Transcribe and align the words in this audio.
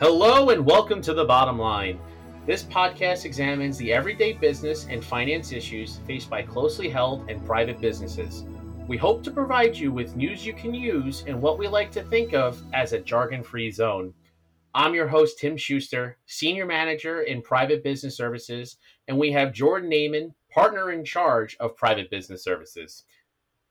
Hello 0.00 0.50
and 0.50 0.66
welcome 0.66 1.00
to 1.02 1.14
The 1.14 1.24
Bottom 1.24 1.56
Line. 1.56 2.00
This 2.46 2.64
podcast 2.64 3.24
examines 3.24 3.78
the 3.78 3.92
everyday 3.92 4.32
business 4.32 4.88
and 4.90 5.04
finance 5.04 5.52
issues 5.52 6.00
faced 6.04 6.28
by 6.28 6.42
closely 6.42 6.88
held 6.88 7.30
and 7.30 7.46
private 7.46 7.80
businesses. 7.80 8.44
We 8.88 8.96
hope 8.96 9.22
to 9.22 9.30
provide 9.30 9.76
you 9.76 9.92
with 9.92 10.16
news 10.16 10.44
you 10.44 10.52
can 10.52 10.74
use 10.74 11.22
in 11.28 11.40
what 11.40 11.58
we 11.58 11.68
like 11.68 11.92
to 11.92 12.02
think 12.02 12.34
of 12.34 12.60
as 12.72 12.92
a 12.92 12.98
jargon 12.98 13.44
free 13.44 13.70
zone. 13.70 14.12
I'm 14.74 14.94
your 14.94 15.06
host, 15.06 15.38
Tim 15.38 15.56
Schuster, 15.56 16.18
Senior 16.26 16.66
Manager 16.66 17.20
in 17.20 17.40
Private 17.40 17.84
Business 17.84 18.16
Services, 18.16 18.78
and 19.06 19.16
we 19.16 19.30
have 19.30 19.52
Jordan 19.52 19.88
Naiman, 19.88 20.34
Partner 20.50 20.90
in 20.90 21.04
Charge 21.04 21.56
of 21.60 21.76
Private 21.76 22.10
Business 22.10 22.42
Services. 22.42 23.04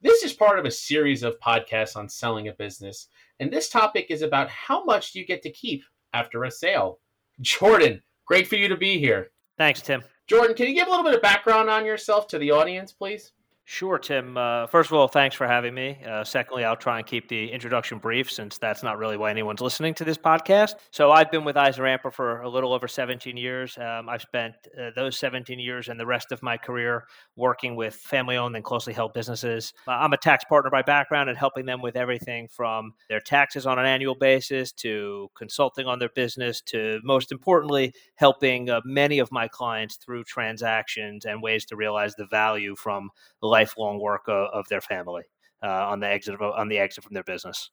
This 0.01 0.23
is 0.23 0.31
part 0.31 0.57
of 0.57 0.63
a 0.63 0.71
series 0.71 1.21
of 1.21 1.39
podcasts 1.41 1.97
on 1.97 2.07
selling 2.07 2.47
a 2.47 2.53
business, 2.53 3.09
and 3.41 3.51
this 3.51 3.67
topic 3.67 4.07
is 4.09 4.21
about 4.21 4.49
how 4.49 4.85
much 4.85 5.11
do 5.11 5.19
you 5.19 5.25
get 5.25 5.41
to 5.43 5.51
keep 5.51 5.83
after 6.13 6.43
a 6.43 6.51
sale. 6.51 6.99
Jordan, 7.41 8.01
great 8.25 8.47
for 8.47 8.55
you 8.55 8.67
to 8.67 8.77
be 8.77 8.99
here. 8.99 9.31
Thanks, 9.57 9.81
Tim. 9.81 10.03
Jordan, 10.27 10.55
can 10.55 10.67
you 10.67 10.73
give 10.73 10.87
a 10.87 10.89
little 10.89 11.03
bit 11.03 11.15
of 11.15 11.21
background 11.21 11.69
on 11.69 11.85
yourself 11.85 12.27
to 12.27 12.37
the 12.37 12.51
audience, 12.51 12.91
please? 12.91 13.31
Sure, 13.65 13.97
Tim. 13.97 14.35
Uh, 14.35 14.67
first 14.67 14.91
of 14.91 14.97
all, 14.97 15.07
thanks 15.07 15.37
for 15.37 15.47
having 15.47 15.73
me. 15.73 15.97
Uh, 16.05 16.21
secondly, 16.25 16.65
I'll 16.65 16.75
try 16.75 16.97
and 16.97 17.07
keep 17.07 17.29
the 17.29 17.49
introduction 17.49 17.97
brief 17.97 18.29
since 18.29 18.57
that's 18.57 18.83
not 18.83 18.97
really 18.97 19.15
why 19.15 19.31
anyone's 19.31 19.61
listening 19.61 19.93
to 19.95 20.03
this 20.03 20.17
podcast. 20.17 20.73
So, 20.91 21.11
I've 21.11 21.31
been 21.31 21.45
with 21.45 21.55
EisnerAmper 21.55 22.11
for 22.11 22.41
a 22.41 22.49
little 22.49 22.73
over 22.73 22.89
17 22.89 23.37
years. 23.37 23.77
Um, 23.77 24.09
I've 24.09 24.21
spent 24.21 24.55
uh, 24.77 24.89
those 24.97 25.17
17 25.17 25.59
years 25.59 25.87
and 25.87 25.97
the 25.97 26.05
rest 26.05 26.33
of 26.33 26.43
my 26.43 26.57
career 26.57 27.05
working 27.37 27.77
with 27.77 27.95
family 27.95 28.35
owned 28.35 28.57
and 28.57 28.65
closely 28.65 28.91
held 28.91 29.13
businesses. 29.13 29.73
Uh, 29.87 29.91
I'm 29.91 30.11
a 30.11 30.17
tax 30.17 30.43
partner 30.43 30.69
by 30.69 30.81
background 30.81 31.29
and 31.29 31.37
helping 31.37 31.65
them 31.65 31.81
with 31.81 31.95
everything 31.95 32.49
from 32.49 32.93
their 33.07 33.21
taxes 33.21 33.65
on 33.65 33.79
an 33.79 33.85
annual 33.85 34.15
basis 34.15 34.73
to 34.73 35.31
consulting 35.37 35.87
on 35.87 35.99
their 35.99 36.09
business 36.09 36.59
to, 36.63 36.99
most 37.05 37.31
importantly, 37.31 37.93
helping 38.15 38.69
uh, 38.69 38.81
many 38.83 39.19
of 39.19 39.31
my 39.31 39.47
clients 39.47 39.95
through 39.95 40.25
transactions 40.25 41.23
and 41.23 41.41
ways 41.41 41.65
to 41.67 41.77
realize 41.77 42.13
the 42.15 42.25
value 42.25 42.75
from 42.75 43.09
the 43.41 43.52
lifelong 43.53 43.99
work 43.99 44.23
of, 44.27 44.49
of 44.51 44.67
their 44.67 44.81
family 44.81 45.23
uh, 45.63 45.87
on 45.91 45.99
the 45.99 46.07
exit 46.07 46.33
of, 46.33 46.41
on 46.41 46.69
the 46.69 46.79
exit 46.79 47.03
from 47.03 47.13
their 47.13 47.23
business. 47.23 47.69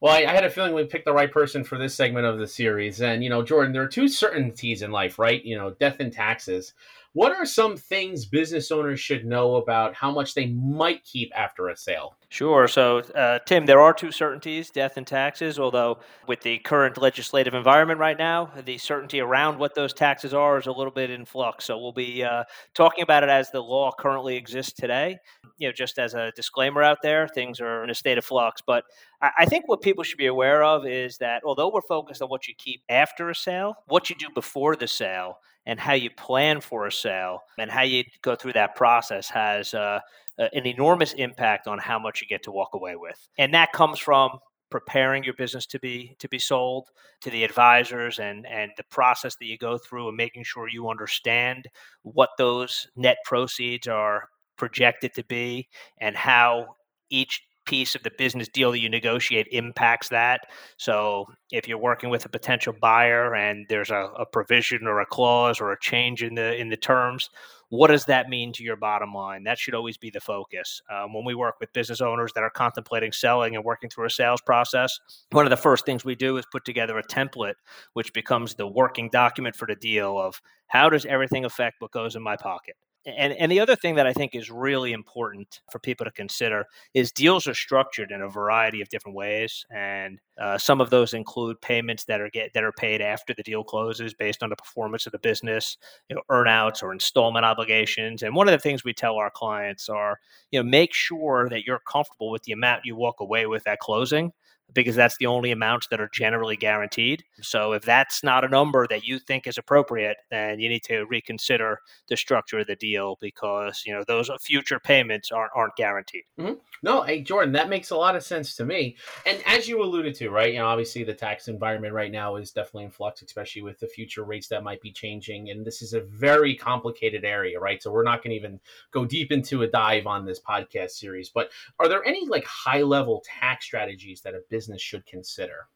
Well, 0.00 0.12
I, 0.12 0.24
I, 0.24 0.34
had 0.34 0.44
a 0.44 0.50
feeling 0.50 0.74
we 0.74 0.84
picked 0.84 1.04
the 1.04 1.12
right 1.12 1.30
person 1.30 1.62
for 1.62 1.78
this 1.78 1.94
segment 1.94 2.26
of 2.26 2.38
the 2.38 2.48
series. 2.48 3.00
And, 3.00 3.22
you 3.22 3.30
know, 3.30 3.42
Jordan, 3.42 3.72
there 3.72 3.82
are 3.82 3.88
two 3.88 4.08
certainties 4.08 4.82
in 4.82 4.90
life, 4.90 5.18
right? 5.18 5.42
You 5.44 5.56
know, 5.56 5.70
death 5.70 5.96
and 6.00 6.12
taxes. 6.12 6.74
What 7.14 7.30
are 7.30 7.46
some 7.46 7.76
things 7.76 8.24
business 8.26 8.72
owners 8.72 8.98
should 8.98 9.24
know 9.24 9.54
about 9.54 9.94
how 9.94 10.10
much 10.10 10.34
they 10.34 10.46
might 10.46 11.04
keep 11.04 11.30
after 11.32 11.68
a 11.68 11.76
sale? 11.76 12.16
Sure. 12.28 12.66
So, 12.66 12.98
uh, 13.14 13.38
Tim, 13.46 13.66
there 13.66 13.80
are 13.80 13.94
two 13.94 14.10
certainties 14.10 14.68
death 14.68 14.96
and 14.96 15.06
taxes, 15.06 15.60
although 15.60 16.00
with 16.26 16.40
the 16.40 16.58
current 16.58 17.00
legislative 17.00 17.54
environment 17.54 18.00
right 18.00 18.18
now, 18.18 18.50
the 18.64 18.78
certainty 18.78 19.20
around 19.20 19.60
what 19.60 19.76
those 19.76 19.92
taxes 19.92 20.34
are 20.34 20.58
is 20.58 20.66
a 20.66 20.72
little 20.72 20.90
bit 20.90 21.08
in 21.08 21.24
flux. 21.24 21.66
So, 21.66 21.78
we'll 21.78 21.92
be 21.92 22.24
uh, 22.24 22.42
talking 22.74 23.04
about 23.04 23.22
it 23.22 23.28
as 23.28 23.48
the 23.52 23.60
law 23.60 23.92
currently 23.96 24.34
exists 24.34 24.72
today. 24.72 25.16
You 25.58 25.68
know, 25.68 25.72
just 25.72 26.00
as 26.00 26.14
a 26.14 26.32
disclaimer 26.34 26.82
out 26.82 26.98
there, 27.00 27.28
things 27.28 27.60
are 27.60 27.84
in 27.84 27.90
a 27.90 27.94
state 27.94 28.18
of 28.18 28.24
flux. 28.24 28.60
But 28.66 28.82
I, 29.22 29.30
I 29.38 29.44
think 29.44 29.68
what 29.68 29.82
people 29.82 30.02
should 30.02 30.18
be 30.18 30.26
aware 30.26 30.64
of 30.64 30.84
is 30.84 31.18
that 31.18 31.44
although 31.44 31.70
we're 31.72 31.80
focused 31.82 32.22
on 32.22 32.28
what 32.28 32.48
you 32.48 32.54
keep 32.58 32.82
after 32.88 33.30
a 33.30 33.36
sale, 33.36 33.76
what 33.86 34.10
you 34.10 34.16
do 34.16 34.26
before 34.34 34.74
the 34.74 34.88
sale 34.88 35.38
and 35.66 35.80
how 35.80 35.94
you 35.94 36.10
plan 36.10 36.60
for 36.60 36.86
a 36.86 36.92
sale 36.92 37.40
and 37.58 37.70
how 37.70 37.82
you 37.82 38.04
go 38.22 38.34
through 38.34 38.52
that 38.52 38.74
process 38.74 39.28
has 39.28 39.74
uh, 39.74 40.00
an 40.38 40.66
enormous 40.66 41.12
impact 41.14 41.66
on 41.66 41.78
how 41.78 41.98
much 41.98 42.20
you 42.20 42.26
get 42.26 42.42
to 42.42 42.50
walk 42.50 42.70
away 42.74 42.96
with. 42.96 43.28
And 43.38 43.54
that 43.54 43.72
comes 43.72 43.98
from 43.98 44.38
preparing 44.70 45.22
your 45.22 45.34
business 45.34 45.66
to 45.66 45.78
be 45.78 46.16
to 46.18 46.28
be 46.28 46.38
sold 46.38 46.88
to 47.20 47.30
the 47.30 47.44
advisors 47.44 48.18
and 48.18 48.44
and 48.46 48.72
the 48.76 48.82
process 48.84 49.36
that 49.36 49.46
you 49.46 49.56
go 49.56 49.78
through 49.78 50.08
and 50.08 50.16
making 50.16 50.42
sure 50.42 50.68
you 50.68 50.88
understand 50.88 51.68
what 52.02 52.30
those 52.38 52.88
net 52.96 53.18
proceeds 53.24 53.86
are 53.86 54.28
projected 54.56 55.14
to 55.14 55.22
be 55.24 55.68
and 55.98 56.16
how 56.16 56.66
each 57.08 57.42
piece 57.66 57.94
of 57.94 58.02
the 58.02 58.10
business 58.16 58.48
deal 58.48 58.72
that 58.72 58.80
you 58.80 58.88
negotiate 58.88 59.48
impacts 59.52 60.08
that. 60.10 60.42
So 60.76 61.26
if 61.50 61.66
you're 61.66 61.78
working 61.78 62.10
with 62.10 62.24
a 62.24 62.28
potential 62.28 62.74
buyer 62.80 63.34
and 63.34 63.66
there's 63.68 63.90
a, 63.90 64.10
a, 64.18 64.26
provision 64.26 64.86
or 64.86 65.00
a 65.00 65.06
clause 65.06 65.60
or 65.60 65.72
a 65.72 65.80
change 65.80 66.22
in 66.22 66.34
the 66.34 66.54
in 66.56 66.68
the 66.68 66.76
terms, 66.76 67.30
what 67.68 67.88
does 67.88 68.04
that 68.06 68.28
mean 68.28 68.52
to 68.54 68.62
your 68.62 68.76
bottom 68.76 69.12
line? 69.12 69.44
That 69.44 69.58
should 69.58 69.74
always 69.74 69.96
be 69.96 70.10
the 70.10 70.20
focus. 70.20 70.82
Um, 70.90 71.14
when 71.14 71.24
we 71.24 71.34
work 71.34 71.56
with 71.60 71.72
business 71.72 72.00
owners 72.00 72.32
that 72.34 72.42
are 72.42 72.50
contemplating 72.50 73.12
selling 73.12 73.56
and 73.56 73.64
working 73.64 73.90
through 73.90 74.06
a 74.06 74.10
sales 74.10 74.40
process, 74.40 74.98
one 75.30 75.46
of 75.46 75.50
the 75.50 75.56
first 75.56 75.86
things 75.86 76.04
we 76.04 76.14
do 76.14 76.36
is 76.36 76.46
put 76.52 76.64
together 76.64 76.98
a 76.98 77.02
template, 77.02 77.54
which 77.94 78.12
becomes 78.12 78.54
the 78.54 78.66
working 78.66 79.08
document 79.10 79.56
for 79.56 79.66
the 79.66 79.76
deal 79.76 80.18
of 80.18 80.40
how 80.66 80.88
does 80.88 81.06
everything 81.06 81.44
affect 81.44 81.80
what 81.80 81.92
goes 81.92 82.16
in 82.16 82.22
my 82.22 82.36
pocket 82.36 82.76
and 83.06 83.32
and 83.34 83.52
the 83.52 83.60
other 83.60 83.76
thing 83.76 83.96
that 83.96 84.06
I 84.06 84.12
think 84.12 84.34
is 84.34 84.50
really 84.50 84.92
important 84.92 85.60
for 85.70 85.78
people 85.78 86.04
to 86.04 86.10
consider 86.10 86.66
is 86.94 87.12
deals 87.12 87.46
are 87.46 87.54
structured 87.54 88.10
in 88.10 88.22
a 88.22 88.28
variety 88.28 88.80
of 88.80 88.88
different 88.88 89.16
ways, 89.16 89.66
and 89.70 90.20
uh, 90.40 90.58
some 90.58 90.80
of 90.80 90.90
those 90.90 91.14
include 91.14 91.60
payments 91.60 92.04
that 92.06 92.20
are 92.20 92.30
get 92.30 92.52
that 92.54 92.64
are 92.64 92.72
paid 92.72 93.00
after 93.00 93.34
the 93.34 93.42
deal 93.42 93.62
closes 93.64 94.14
based 94.14 94.42
on 94.42 94.50
the 94.50 94.56
performance 94.56 95.06
of 95.06 95.12
the 95.12 95.18
business, 95.18 95.76
you 96.08 96.16
know, 96.16 96.22
earnouts 96.30 96.82
or 96.82 96.92
installment 96.92 97.44
obligations. 97.44 98.22
And 98.22 98.34
one 98.34 98.48
of 98.48 98.52
the 98.52 98.58
things 98.58 98.84
we 98.84 98.94
tell 98.94 99.16
our 99.16 99.30
clients 99.30 99.88
are, 99.88 100.18
you 100.50 100.58
know, 100.58 100.68
make 100.68 100.94
sure 100.94 101.48
that 101.50 101.64
you're 101.64 101.80
comfortable 101.86 102.30
with 102.30 102.44
the 102.44 102.52
amount 102.52 102.84
you 102.84 102.96
walk 102.96 103.20
away 103.20 103.46
with 103.46 103.66
at 103.66 103.80
closing 103.80 104.32
because 104.74 104.96
that's 104.96 105.16
the 105.18 105.26
only 105.26 105.50
amounts 105.50 105.86
that 105.88 106.00
are 106.00 106.10
generally 106.12 106.56
guaranteed. 106.56 107.24
So 107.40 107.72
if 107.72 107.82
that's 107.82 108.22
not 108.22 108.44
a 108.44 108.48
number 108.48 108.86
that 108.88 109.04
you 109.04 109.18
think 109.18 109.46
is 109.46 109.58
appropriate, 109.58 110.16
then 110.30 110.60
you 110.60 110.68
need 110.68 110.82
to 110.84 111.04
reconsider 111.04 111.80
the 112.08 112.16
structure 112.16 112.58
of 112.58 112.66
the 112.66 112.76
deal 112.76 113.16
because 113.20 113.82
you 113.86 113.92
know 113.92 114.04
those 114.06 114.30
future 114.40 114.80
payments 114.80 115.30
aren't 115.30 115.52
aren't 115.54 115.76
guaranteed. 115.76 116.24
Mm-hmm. 116.38 116.54
No, 116.82 117.02
hey 117.02 117.22
Jordan, 117.22 117.52
that 117.52 117.68
makes 117.68 117.90
a 117.90 117.96
lot 117.96 118.16
of 118.16 118.22
sense 118.22 118.56
to 118.56 118.64
me. 118.64 118.96
And 119.24 119.42
as 119.46 119.68
you 119.68 119.82
alluded 119.82 120.14
to, 120.16 120.30
right, 120.30 120.52
you 120.52 120.58
know, 120.58 120.66
obviously 120.66 121.04
the 121.04 121.14
tax 121.14 121.48
environment 121.48 121.94
right 121.94 122.12
now 122.12 122.36
is 122.36 122.50
definitely 122.50 122.84
in 122.84 122.90
flux, 122.90 123.22
especially 123.22 123.62
with 123.62 123.78
the 123.78 123.86
future 123.86 124.24
rates 124.24 124.48
that 124.48 124.64
might 124.64 124.80
be 124.80 124.92
changing. 124.92 125.50
And 125.50 125.64
this 125.64 125.80
is 125.80 125.94
a 125.94 126.00
very 126.00 126.54
complicated 126.54 127.24
area, 127.24 127.58
right? 127.58 127.82
So 127.82 127.90
we're 127.90 128.02
not 128.02 128.22
going 128.22 128.30
to 128.30 128.36
even 128.36 128.60
go 128.90 129.04
deep 129.04 129.32
into 129.32 129.62
a 129.62 129.68
dive 129.68 130.06
on 130.06 130.24
this 130.24 130.40
podcast 130.40 130.90
series. 130.90 131.30
But 131.30 131.50
are 131.78 131.88
there 131.88 132.04
any 132.04 132.26
like 132.26 132.44
high 132.44 132.82
level 132.82 133.22
tax 133.24 133.64
strategies 133.64 134.20
that 134.22 134.34
a 134.34 134.40
business 134.50 134.63
should 134.80 135.06
consider? 135.06 135.68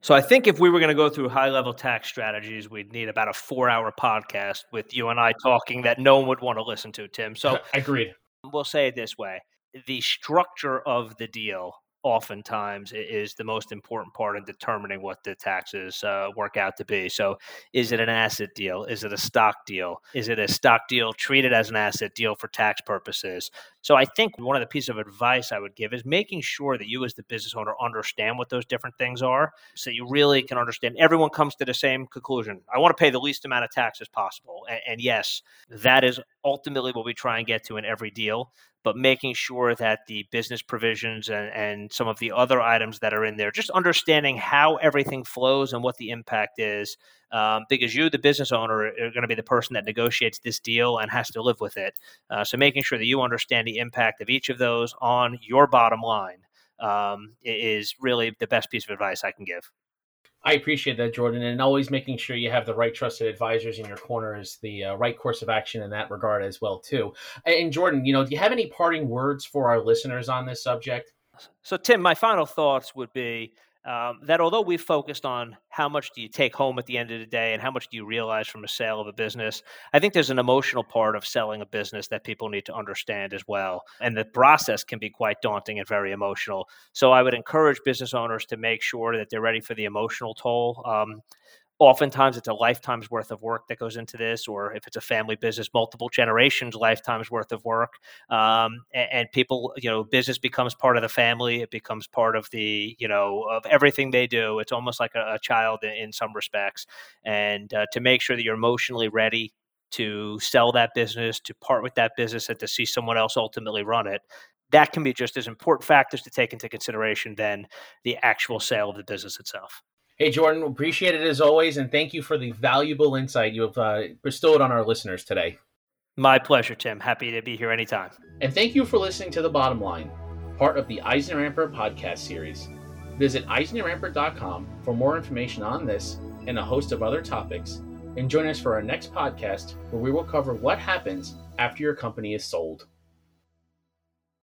So 0.00 0.14
I 0.14 0.20
think 0.20 0.46
if 0.46 0.60
we 0.60 0.70
were 0.70 0.78
going 0.78 0.90
to 0.90 0.94
go 0.94 1.08
through 1.08 1.28
high 1.30 1.50
level 1.50 1.74
tax 1.74 2.08
strategies, 2.08 2.70
we'd 2.70 2.92
need 2.92 3.08
about 3.08 3.28
a 3.28 3.32
four 3.32 3.68
hour 3.68 3.92
podcast 3.98 4.62
with 4.72 4.94
you 4.94 5.08
and 5.08 5.18
I 5.18 5.32
talking 5.42 5.82
that 5.82 5.98
no 5.98 6.18
one 6.18 6.28
would 6.28 6.40
want 6.40 6.58
to 6.58 6.62
listen 6.62 6.92
to, 6.92 7.08
Tim. 7.08 7.34
So 7.34 7.58
I 7.74 7.78
agreed. 7.78 8.14
We'll 8.44 8.64
say 8.64 8.86
it 8.86 8.94
this 8.94 9.18
way. 9.18 9.42
The 9.86 10.00
structure 10.00 10.80
of 10.80 11.16
the 11.16 11.26
deal 11.26 11.72
oftentimes 12.06 12.92
is 12.92 13.34
the 13.34 13.42
most 13.42 13.72
important 13.72 14.14
part 14.14 14.36
in 14.36 14.44
determining 14.44 15.02
what 15.02 15.24
the 15.24 15.34
taxes 15.34 16.04
uh, 16.04 16.28
work 16.36 16.56
out 16.56 16.76
to 16.76 16.84
be. 16.84 17.08
So, 17.08 17.36
is 17.72 17.90
it 17.90 17.98
an 17.98 18.08
asset 18.08 18.50
deal? 18.54 18.84
Is 18.84 19.02
it 19.02 19.12
a 19.12 19.18
stock 19.18 19.66
deal? 19.66 20.02
Is 20.14 20.28
it 20.28 20.38
a 20.38 20.46
stock 20.46 20.82
deal 20.88 21.12
treated 21.12 21.52
as 21.52 21.68
an 21.68 21.74
asset 21.74 22.14
deal 22.14 22.36
for 22.36 22.46
tax 22.46 22.80
purposes? 22.80 23.50
So, 23.82 23.96
I 23.96 24.04
think 24.04 24.38
one 24.38 24.54
of 24.54 24.60
the 24.60 24.68
pieces 24.68 24.88
of 24.88 24.98
advice 24.98 25.50
I 25.50 25.58
would 25.58 25.74
give 25.74 25.92
is 25.92 26.04
making 26.04 26.42
sure 26.42 26.78
that 26.78 26.88
you, 26.88 27.04
as 27.04 27.14
the 27.14 27.24
business 27.24 27.56
owner, 27.56 27.74
understand 27.82 28.38
what 28.38 28.50
those 28.50 28.64
different 28.64 28.96
things 28.98 29.20
are 29.20 29.52
so 29.74 29.90
you 29.90 30.06
really 30.08 30.42
can 30.42 30.58
understand. 30.58 30.96
Everyone 30.98 31.30
comes 31.30 31.56
to 31.56 31.64
the 31.64 31.74
same 31.74 32.06
conclusion 32.06 32.60
I 32.72 32.78
want 32.78 32.96
to 32.96 33.00
pay 33.00 33.10
the 33.10 33.18
least 33.18 33.44
amount 33.44 33.64
of 33.64 33.72
tax 33.72 34.00
as 34.00 34.08
possible. 34.08 34.64
and, 34.70 34.80
and 34.86 35.00
yes, 35.00 35.42
that 35.68 36.04
is 36.04 36.20
ultimately 36.44 36.92
what 36.92 37.04
we 37.04 37.14
try 37.14 37.38
and 37.38 37.46
get 37.46 37.64
to 37.64 37.76
in 37.76 37.84
every 37.84 38.10
deal 38.10 38.52
but 38.86 38.96
making 38.96 39.34
sure 39.34 39.74
that 39.74 40.06
the 40.06 40.24
business 40.30 40.62
provisions 40.62 41.28
and, 41.28 41.50
and 41.52 41.92
some 41.92 42.06
of 42.06 42.20
the 42.20 42.30
other 42.30 42.60
items 42.60 43.00
that 43.00 43.12
are 43.12 43.24
in 43.24 43.36
there, 43.36 43.50
just 43.50 43.68
understanding 43.70 44.36
how 44.36 44.76
everything 44.76 45.24
flows 45.24 45.72
and 45.72 45.82
what 45.82 45.96
the 45.96 46.10
impact 46.10 46.60
is. 46.60 46.96
Um, 47.32 47.64
because 47.68 47.96
you, 47.96 48.08
the 48.08 48.20
business 48.20 48.52
owner, 48.52 48.82
are 48.82 49.10
going 49.10 49.22
to 49.22 49.26
be 49.26 49.34
the 49.34 49.42
person 49.42 49.74
that 49.74 49.86
negotiates 49.86 50.38
this 50.38 50.60
deal 50.60 50.98
and 50.98 51.10
has 51.10 51.32
to 51.32 51.42
live 51.42 51.60
with 51.60 51.76
it. 51.76 51.94
Uh, 52.30 52.44
so 52.44 52.56
making 52.56 52.84
sure 52.84 52.96
that 52.96 53.06
you 53.06 53.22
understand 53.22 53.66
the 53.66 53.78
impact 53.78 54.20
of 54.20 54.30
each 54.30 54.50
of 54.50 54.58
those 54.58 54.94
on 55.00 55.36
your 55.42 55.66
bottom 55.66 56.00
line 56.00 56.38
um, 56.78 57.34
is 57.42 57.96
really 58.00 58.36
the 58.38 58.46
best 58.46 58.70
piece 58.70 58.84
of 58.84 58.90
advice 58.90 59.24
I 59.24 59.32
can 59.32 59.44
give. 59.44 59.68
I 60.46 60.52
appreciate 60.52 60.96
that, 60.98 61.12
Jordan, 61.12 61.42
and 61.42 61.60
always 61.60 61.90
making 61.90 62.18
sure 62.18 62.36
you 62.36 62.52
have 62.52 62.66
the 62.66 62.74
right 62.74 62.94
trusted 62.94 63.26
advisors 63.26 63.80
in 63.80 63.86
your 63.86 63.96
corner 63.96 64.38
is 64.38 64.58
the 64.62 64.84
uh, 64.84 64.94
right 64.94 65.18
course 65.18 65.42
of 65.42 65.48
action 65.48 65.82
in 65.82 65.90
that 65.90 66.08
regard 66.08 66.44
as 66.44 66.60
well, 66.60 66.78
too. 66.78 67.12
And 67.44 67.72
Jordan, 67.72 68.06
you 68.06 68.12
know, 68.12 68.24
do 68.24 68.30
you 68.30 68.38
have 68.38 68.52
any 68.52 68.68
parting 68.68 69.08
words 69.08 69.44
for 69.44 69.68
our 69.68 69.80
listeners 69.80 70.28
on 70.28 70.46
this 70.46 70.62
subject? 70.62 71.12
So, 71.62 71.76
Tim, 71.76 72.00
my 72.00 72.14
final 72.14 72.46
thoughts 72.46 72.94
would 72.94 73.12
be 73.12 73.54
um, 73.86 74.20
that 74.24 74.40
although 74.40 74.62
we've 74.62 74.82
focused 74.82 75.24
on 75.24 75.56
how 75.68 75.88
much 75.88 76.10
do 76.12 76.20
you 76.20 76.28
take 76.28 76.54
home 76.54 76.78
at 76.78 76.86
the 76.86 76.98
end 76.98 77.12
of 77.12 77.20
the 77.20 77.26
day 77.26 77.52
and 77.52 77.62
how 77.62 77.70
much 77.70 77.88
do 77.88 77.96
you 77.96 78.04
realize 78.04 78.48
from 78.48 78.64
a 78.64 78.68
sale 78.68 79.00
of 79.00 79.06
a 79.06 79.12
business, 79.12 79.62
I 79.92 80.00
think 80.00 80.12
there's 80.12 80.30
an 80.30 80.40
emotional 80.40 80.82
part 80.82 81.14
of 81.14 81.24
selling 81.24 81.60
a 81.62 81.66
business 81.66 82.08
that 82.08 82.24
people 82.24 82.48
need 82.48 82.66
to 82.66 82.74
understand 82.74 83.32
as 83.32 83.42
well. 83.46 83.84
And 84.00 84.16
the 84.16 84.24
process 84.24 84.82
can 84.82 84.98
be 84.98 85.08
quite 85.08 85.40
daunting 85.40 85.78
and 85.78 85.86
very 85.86 86.10
emotional. 86.10 86.68
So 86.92 87.12
I 87.12 87.22
would 87.22 87.34
encourage 87.34 87.78
business 87.84 88.12
owners 88.12 88.44
to 88.46 88.56
make 88.56 88.82
sure 88.82 89.16
that 89.16 89.28
they're 89.30 89.40
ready 89.40 89.60
for 89.60 89.74
the 89.74 89.84
emotional 89.84 90.34
toll. 90.34 90.82
Um, 90.84 91.22
oftentimes 91.78 92.36
it's 92.36 92.48
a 92.48 92.54
lifetime's 92.54 93.10
worth 93.10 93.30
of 93.30 93.42
work 93.42 93.68
that 93.68 93.78
goes 93.78 93.96
into 93.96 94.16
this 94.16 94.48
or 94.48 94.74
if 94.74 94.86
it's 94.86 94.96
a 94.96 95.00
family 95.00 95.36
business 95.36 95.68
multiple 95.74 96.08
generations 96.08 96.74
lifetime's 96.74 97.30
worth 97.30 97.52
of 97.52 97.64
work. 97.64 97.94
Um, 98.30 98.84
and, 98.94 99.08
and, 99.12 99.32
people 99.32 99.74
you 99.76 99.90
know 99.90 100.04
business 100.04 100.38
becomes 100.38 100.74
part 100.74 100.96
of 100.96 101.02
the 101.02 101.08
family 101.08 101.60
it 101.60 101.70
becomes 101.70 102.06
part 102.06 102.36
of 102.36 102.48
the 102.50 102.96
you 102.98 103.08
know 103.08 103.42
of 103.50 103.66
everything 103.66 104.10
they 104.10 104.26
do. 104.26 104.58
It's 104.60 104.72
almost 104.72 105.00
like 105.00 105.14
a, 105.14 105.34
a 105.34 105.38
child 105.38 105.80
in, 105.82 105.90
in, 105.90 106.12
some 106.12 106.32
respects. 106.34 106.86
And 107.24 107.72
uh, 107.74 107.86
to 107.92 108.00
make 108.00 108.22
sure 108.22 108.36
that 108.36 108.42
you're 108.42 108.54
emotionally 108.54 109.08
ready 109.08 109.52
to 109.92 110.40
sell 110.40 110.72
that 110.72 110.90
business 110.94 111.40
to 111.40 111.54
part 111.56 111.82
with 111.82 111.94
that 111.96 112.12
business 112.16 112.48
and 112.48 112.58
to 112.60 112.68
see 112.68 112.84
someone 112.84 113.18
else 113.18 113.36
ultimately 113.36 113.82
run 113.82 114.06
it 114.06 114.22
that 114.70 114.92
can 114.92 115.04
be 115.04 115.12
just 115.12 115.36
as 115.36 115.46
important 115.46 115.84
factors 115.86 116.22
to 116.22 116.30
take 116.30 116.52
into 116.52 116.68
consideration 116.68 117.36
than 117.36 117.66
the 118.02 118.16
actual 118.22 118.58
sale 118.58 118.90
of 118.90 118.96
the 118.96 119.04
business 119.04 119.38
itself 119.38 119.82
Hey, 120.18 120.30
Jordan, 120.30 120.62
appreciate 120.62 121.14
it 121.14 121.20
as 121.20 121.42
always, 121.42 121.76
and 121.76 121.92
thank 121.92 122.14
you 122.14 122.22
for 122.22 122.38
the 122.38 122.52
valuable 122.52 123.16
insight 123.16 123.52
you 123.52 123.60
have 123.60 123.76
uh, 123.76 124.02
bestowed 124.22 124.62
on 124.62 124.72
our 124.72 124.82
listeners 124.82 125.24
today. 125.24 125.58
My 126.16 126.38
pleasure, 126.38 126.74
Tim. 126.74 127.00
Happy 127.00 127.30
to 127.32 127.42
be 127.42 127.54
here 127.54 127.70
anytime. 127.70 128.08
And 128.40 128.50
thank 128.54 128.74
you 128.74 128.86
for 128.86 128.96
listening 128.96 129.30
to 129.32 129.42
The 129.42 129.50
Bottom 129.50 129.78
Line, 129.78 130.10
part 130.56 130.78
of 130.78 130.88
the 130.88 131.02
EisnerAmper 131.04 131.70
podcast 131.70 132.16
series. 132.16 132.66
Visit 133.18 133.46
EisnerAmper.com 133.46 134.66
for 134.82 134.94
more 134.94 135.18
information 135.18 135.62
on 135.62 135.84
this 135.84 136.16
and 136.46 136.58
a 136.58 136.64
host 136.64 136.92
of 136.92 137.02
other 137.02 137.20
topics, 137.20 137.82
and 138.16 138.30
join 138.30 138.46
us 138.46 138.58
for 138.58 138.74
our 138.74 138.82
next 138.82 139.12
podcast 139.12 139.74
where 139.90 140.00
we 140.00 140.10
will 140.10 140.24
cover 140.24 140.54
what 140.54 140.78
happens 140.78 141.34
after 141.58 141.82
your 141.82 141.94
company 141.94 142.32
is 142.32 142.42
sold. 142.42 142.86